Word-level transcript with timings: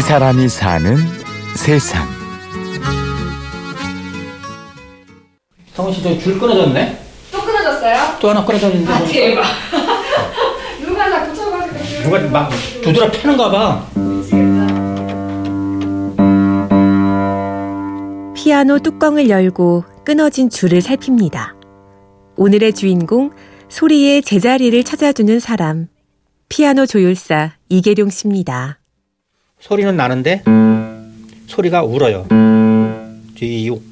이 0.00 0.02
사람이 0.02 0.48
사는 0.48 0.96
세상. 1.54 2.08
성훈 5.74 5.92
씨, 5.92 6.02
저줄 6.02 6.38
끊어졌네? 6.38 6.98
또 7.30 7.42
끊어졌어요? 7.42 8.16
또 8.18 8.30
하나 8.30 8.42
끊어졌는데. 8.42 8.90
아뭐 8.90 9.06
대박. 9.06 9.44
누가 10.80 11.06
나 11.06 11.26
붙여가지고. 11.26 12.02
누가 12.02 12.18
막 12.30 12.50
두드려 12.82 13.10
패는가 13.10 13.50
봐. 13.50 13.86
피아노 18.34 18.78
뚜껑을 18.78 19.28
열고 19.28 19.84
끊어진 20.02 20.48
줄을 20.48 20.80
살핍니다. 20.80 21.56
오늘의 22.38 22.72
주인공, 22.72 23.32
소리의 23.68 24.22
제자리를 24.22 24.82
찾아주는 24.82 25.38
사람, 25.40 25.88
피아노 26.48 26.86
조율사 26.86 27.52
이계룡 27.68 28.08
씨입니다. 28.08 28.79
소리는 29.60 29.94
나는데 29.94 30.42
소리가 31.46 31.82
울어요. 31.82 32.26
뒤육. 33.34 33.82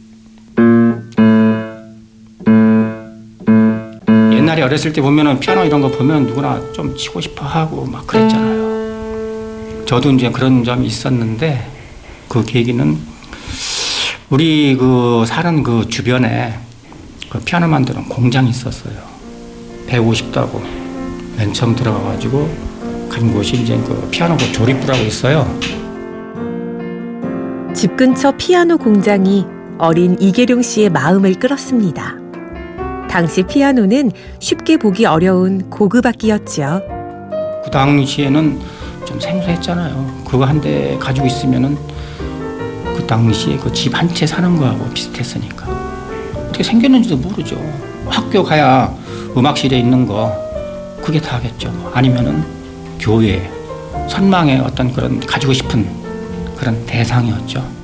옛날에 4.32 4.62
어렸을 4.62 4.92
때 4.92 5.02
보면은 5.02 5.38
피아노 5.40 5.64
이런 5.64 5.80
거 5.80 5.88
보면 5.90 6.26
누구나 6.26 6.60
좀 6.72 6.96
치고 6.96 7.20
싶어 7.20 7.44
하고 7.44 7.84
막 7.84 8.06
그랬잖아요. 8.06 9.84
저도 9.84 10.10
이제 10.12 10.30
그런 10.30 10.64
점이 10.64 10.86
있었는데 10.86 11.66
그 12.28 12.44
계기는 12.44 12.98
우리 14.30 14.76
그 14.76 15.24
사는 15.26 15.62
그 15.62 15.86
주변에 15.88 16.54
그 17.28 17.40
피아노 17.40 17.68
만드는 17.68 18.04
공장이 18.08 18.50
있었어요. 18.50 18.94
배우고 19.86 20.14
싶다고 20.14 20.62
맨 21.36 21.52
처음 21.52 21.74
들어가가지고 21.76 22.67
간 23.08 23.32
곳이 23.32 23.56
이제 23.56 23.76
그 23.86 24.08
피아노 24.10 24.36
그 24.36 24.52
조립부라고 24.52 25.02
있어요. 25.04 25.46
집 27.74 27.96
근처 27.96 28.32
피아노 28.36 28.76
공장이 28.76 29.44
어린 29.78 30.16
이계룡 30.20 30.62
씨의 30.62 30.90
마음을 30.90 31.34
끌었습니다. 31.34 32.14
당시 33.08 33.42
피아노는 33.44 34.10
쉽게 34.40 34.76
보기 34.76 35.06
어려운 35.06 35.70
고급 35.70 36.04
악기였지요. 36.06 36.82
그 37.64 37.70
당시에는 37.70 38.58
좀 39.04 39.20
생소했잖아요. 39.20 40.22
그거 40.28 40.44
한 40.44 40.60
대 40.60 40.96
가지고 40.98 41.26
있으면은 41.26 41.76
그 42.96 43.06
당시에 43.06 43.56
그 43.56 43.72
집 43.72 43.94
한 43.94 44.08
채 44.12 44.26
사는 44.26 44.56
거하고 44.56 44.84
비슷했으니까 44.90 45.66
어떻게 46.48 46.62
생겼는지도 46.64 47.16
모르죠. 47.16 47.56
학교 48.06 48.42
가야 48.42 48.92
음악실에 49.36 49.78
있는 49.78 50.06
거 50.06 50.32
그게 51.02 51.20
다겠죠. 51.20 51.72
아니면은 51.94 52.42
교회 52.98 53.50
선망의 54.08 54.60
어떤 54.60 54.92
그런 54.92 55.20
가지고 55.20 55.52
싶은 55.52 55.86
그런 56.56 56.84
대상이었죠. 56.86 57.78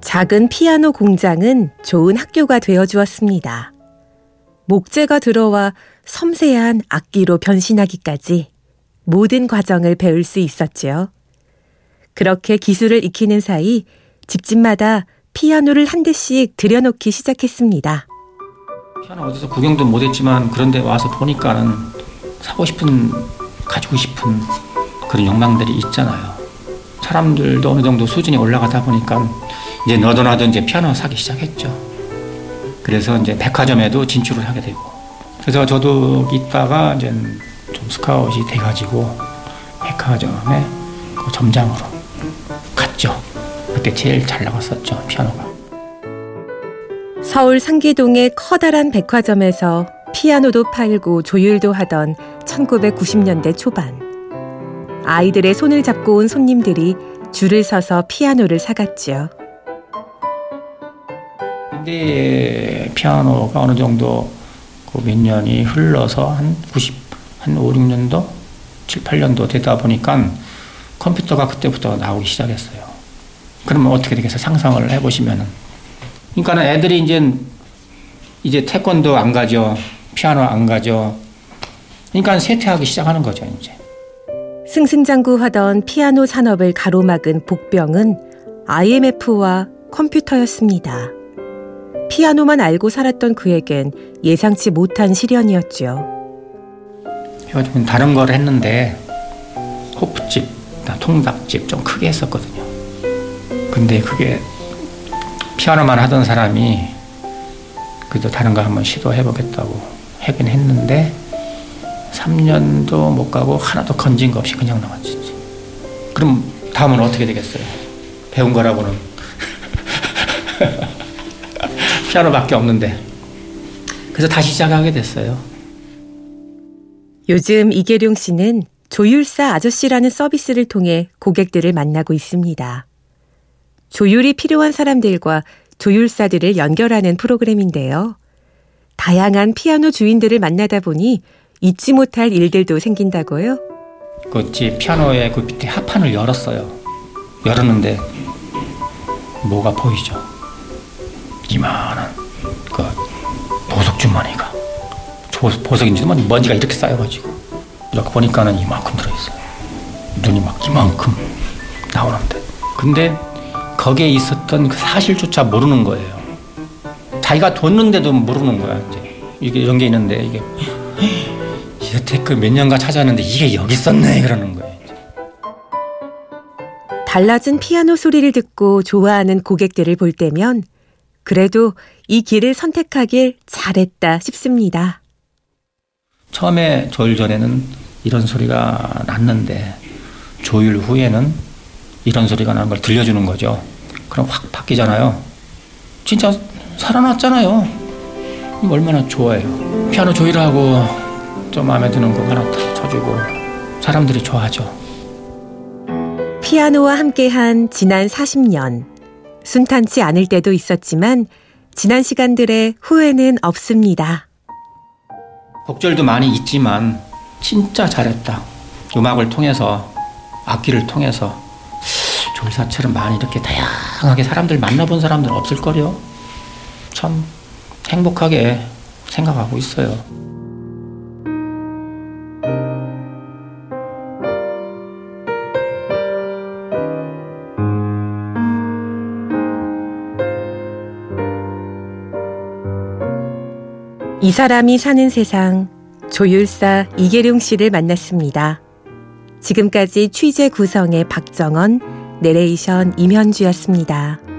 작은 0.00 0.48
피아노 0.48 0.92
공장은 0.92 1.70
좋은 1.82 2.16
학교가 2.16 2.58
되어 2.58 2.86
주었습니다. 2.86 3.72
목재가 4.66 5.18
들어와 5.18 5.74
섬세한 6.04 6.82
악기로 6.88 7.38
변신하기까지 7.38 8.48
모든 9.04 9.46
과정을 9.46 9.96
배울 9.96 10.24
수 10.24 10.38
있었지요. 10.38 11.10
그렇게 12.14 12.56
기술을 12.56 13.04
익히는 13.04 13.40
사이 13.40 13.84
집집마다 14.26 15.06
피아노를 15.34 15.84
한 15.84 16.02
대씩 16.02 16.56
들여놓기 16.56 17.10
시작했습니다. 17.10 18.06
피아노 19.04 19.24
어디서 19.24 19.48
구경도 19.48 19.84
못했지만 19.84 20.50
그런데 20.50 20.78
와서 20.78 21.10
보니까는 21.10 21.72
사고 22.44 22.66
싶은 22.66 23.10
가지고 23.64 23.96
싶은 23.96 24.38
그런 25.08 25.26
욕망들이 25.26 25.78
있잖아요. 25.78 26.34
사람들도 27.02 27.70
어느 27.70 27.82
정도 27.82 28.06
수준이 28.06 28.36
올라가다 28.36 28.82
보니까 28.82 29.26
이제 29.86 29.96
너도 29.96 30.22
나도 30.22 30.44
이제 30.44 30.64
피아노 30.64 30.92
사기 30.92 31.16
시작했죠. 31.16 31.74
그래서 32.82 33.16
이제 33.16 33.36
백화점에도 33.38 34.06
진출을 34.06 34.46
하게 34.46 34.60
되고 34.60 34.78
그래서 35.40 35.64
저도 35.64 36.28
있다가 36.30 36.94
이제 36.94 37.10
좀 37.72 37.88
스카웃이 37.88 38.46
돼가지고 38.46 39.18
백화점에 39.82 40.66
그 41.14 41.32
점장으로 41.32 41.82
갔죠. 42.76 43.18
그때 43.74 43.92
제일 43.94 44.26
잘 44.26 44.44
나갔었죠 44.44 45.02
피아노가. 45.08 45.46
서울 47.22 47.58
상계동의 47.58 48.32
커다란 48.36 48.90
백화점에서 48.90 49.93
피아노도 50.14 50.70
팔고 50.70 51.22
조율도 51.22 51.72
하던 51.72 52.14
1990년대 52.46 53.58
초반. 53.58 54.00
아이들의 55.04 55.52
손을 55.54 55.82
잡고 55.82 56.16
온 56.16 56.28
손님들이 56.28 56.94
줄을 57.32 57.64
서서 57.64 58.04
피아노를 58.08 58.60
사갔지요. 58.60 59.28
근데 61.70 62.90
피아노가 62.94 63.60
어느 63.60 63.74
정도 63.74 64.30
그몇 64.92 65.18
년이 65.18 65.64
흘러서 65.64 66.30
한 66.30 66.56
90, 66.72 66.94
한 67.40 67.58
5, 67.58 67.72
6년도, 67.72 68.24
7, 68.86 69.02
8년도 69.02 69.48
되다 69.48 69.76
보니까 69.76 70.30
컴퓨터가 71.00 71.48
그때부터 71.48 71.96
나오기 71.96 72.24
시작했어요. 72.24 72.84
그러면 73.66 73.92
어떻게 73.92 74.14
되겠어요? 74.14 74.38
상상을 74.38 74.90
해보시면은. 74.90 75.44
그러니까 76.34 76.64
애들이 76.64 77.00
이제, 77.00 77.32
이제 78.44 78.64
태권도 78.64 79.16
안 79.16 79.32
가죠. 79.32 79.76
피아노 80.14 80.40
안 80.42 80.66
가죠. 80.66 81.16
그러니까 82.10 82.38
쇠퇴하기 82.38 82.84
시작하는 82.84 83.22
거죠, 83.22 83.44
이제. 83.58 83.72
승승장구하던 84.68 85.84
피아노 85.84 86.26
산업을 86.26 86.72
가로막은 86.72 87.44
복병은 87.46 88.18
IMF와 88.66 89.68
컴퓨터였습니다. 89.90 91.10
피아노만 92.08 92.60
알고 92.60 92.88
살았던 92.90 93.34
그에겐 93.34 93.92
예상치 94.22 94.70
못한 94.70 95.12
시련이었죠. 95.12 96.06
해가지고 97.48 97.84
다른 97.84 98.14
걸 98.14 98.30
했는데 98.30 98.96
호프집, 100.00 100.46
통닭집 101.00 101.68
좀 101.68 101.82
크게 101.84 102.08
했었거든요. 102.08 102.62
근데 103.70 104.00
그게 104.00 104.40
피아노만 105.56 105.98
하던 105.98 106.24
사람이 106.24 106.88
그래도 108.08 108.30
다른 108.30 108.54
거 108.54 108.62
한번 108.62 108.84
시도해보겠다고 108.84 109.93
하긴 110.24 110.48
했는데 110.48 111.12
3년도 112.12 113.14
못 113.14 113.30
가고 113.30 113.56
하나도 113.56 113.94
건진 113.94 114.30
거 114.30 114.38
없이 114.38 114.54
그냥 114.54 114.80
나왔지. 114.80 115.34
그럼 116.14 116.44
다음은 116.72 117.00
어떻게 117.00 117.26
되겠어요? 117.26 117.62
배운 118.30 118.52
거라고는 118.52 118.90
피아노밖에 122.10 122.54
없는데. 122.54 122.98
그래서 124.12 124.28
다시 124.28 124.52
시작하게 124.52 124.92
됐어요. 124.92 125.36
요즘 127.28 127.72
이계룡 127.72 128.14
씨는 128.14 128.62
조율사 128.90 129.54
아저씨라는 129.54 130.10
서비스를 130.10 130.66
통해 130.66 131.08
고객들을 131.18 131.72
만나고 131.72 132.12
있습니다. 132.12 132.86
조율이 133.90 134.34
필요한 134.34 134.72
사람들과 134.72 135.42
조율사들을 135.78 136.56
연결하는 136.56 137.16
프로그램인데요. 137.16 138.16
다양한 138.96 139.54
피아노 139.54 139.90
주인들을 139.90 140.38
만나다 140.38 140.80
보니 140.80 141.20
잊지 141.60 141.92
못할 141.92 142.32
일들도 142.32 142.78
생긴다고요? 142.78 143.58
그집 144.32 144.78
피아노의 144.78 145.32
그 145.32 145.40
밑에 145.40 145.68
합판을 145.68 146.14
열었어요. 146.14 146.70
열었는데 147.44 147.98
뭐가 149.44 149.70
보이죠? 149.72 150.20
이만한 151.50 152.10
그 152.72 152.82
보석 153.68 153.98
주머니가 153.98 154.52
보석인지도 155.62 156.06
먼지가 156.14 156.54
이렇게 156.54 156.74
쌓여가지고 156.74 157.28
이렇게 157.92 158.10
보니까는 158.10 158.58
이만큼 158.58 158.96
들어있어요. 158.96 159.36
눈이 160.22 160.40
막 160.40 160.58
이만큼 160.66 161.14
나오는데 161.92 162.40
근데 162.76 163.14
거기에 163.76 164.08
있었던 164.08 164.68
그 164.68 164.76
사실조차 164.76 165.44
모르는 165.44 165.84
거예요. 165.84 166.23
자기가 167.24 167.54
뒀는데도 167.54 168.12
모르는 168.12 168.58
거야 168.58 168.78
이제 168.90 169.18
이게 169.40 169.60
이런 169.60 169.78
게 169.78 169.86
있는데 169.86 170.22
이게 170.22 170.42
여태껏 171.94 172.38
몇 172.38 172.52
년간 172.52 172.78
찾았는데 172.78 173.22
이게 173.22 173.54
여기 173.54 173.72
있었네 173.72 174.20
그러는 174.20 174.54
거예요. 174.54 174.74
달라진 177.06 177.58
피아노 177.58 177.96
소리를 177.96 178.30
듣고 178.32 178.82
좋아하는 178.82 179.42
고객들을 179.42 179.96
볼 179.96 180.12
때면 180.12 180.64
그래도 181.22 181.72
이 182.08 182.20
길을 182.20 182.52
선택하길 182.52 183.38
잘했다 183.46 184.18
싶습니다. 184.18 185.00
처음에 186.30 186.90
조율 186.90 187.16
전에는 187.16 187.64
이런 188.04 188.26
소리가 188.26 189.04
났는데 189.06 189.74
조율 190.42 190.76
후에는 190.76 191.32
이런 192.04 192.28
소리가 192.28 192.52
나는 192.52 192.68
걸 192.68 192.82
들려주는 192.82 193.24
거죠. 193.24 193.62
그럼 194.10 194.26
확 194.28 194.52
바뀌잖아요. 194.52 195.18
진짜 196.04 196.30
살아났잖아요. 196.76 197.84
얼마나 198.70 199.06
좋아요. 199.06 199.42
피아노 199.90 200.12
조율하고 200.12 201.04
좀 201.50 201.66
마음에 201.66 201.90
드는 201.90 202.12
곡 202.14 202.28
하나 202.28 202.42
탁 202.50 202.74
쳐주고 202.74 203.14
사람들이 203.80 204.22
좋아하죠. 204.22 204.72
피아노와 206.42 206.98
함께한 206.98 207.70
지난 207.70 208.06
40년. 208.06 208.84
순탄치 209.44 210.00
않을 210.02 210.26
때도 210.26 210.52
있었지만 210.52 211.26
지난 211.74 212.02
시간들의 212.02 212.74
후회는 212.80 213.38
없습니다. 213.42 214.28
곡절도 215.66 216.04
많이 216.04 216.28
있지만 216.36 217.00
진짜 217.40 217.86
잘했다. 217.88 218.40
음악을 218.96 219.28
통해서 219.28 219.92
악기를 220.46 220.86
통해서 220.86 221.38
졸사처럼 222.36 222.92
많이 222.92 223.16
이렇게 223.16 223.40
다양하게 223.40 224.22
사람들 224.22 224.58
만나본 224.58 225.00
사람들은 225.00 225.34
없을 225.34 225.58
거요. 225.58 225.94
참 226.94 227.22
행복하게 227.90 228.58
생각하고 229.08 229.58
있어요. 229.58 229.94
이 244.22 244.32
사람이 244.32 244.78
사는 244.78 245.10
세상 245.10 245.68
조율사 246.10 246.86
이계룡 246.96 247.38
씨를 247.38 247.68
만났습니다. 247.68 248.62
지금까지 249.42 250.08
취재 250.08 250.48
구성의 250.48 251.04
박정원, 251.10 251.80
내레이션 252.22 252.94
임현주였습니다. 252.96 254.33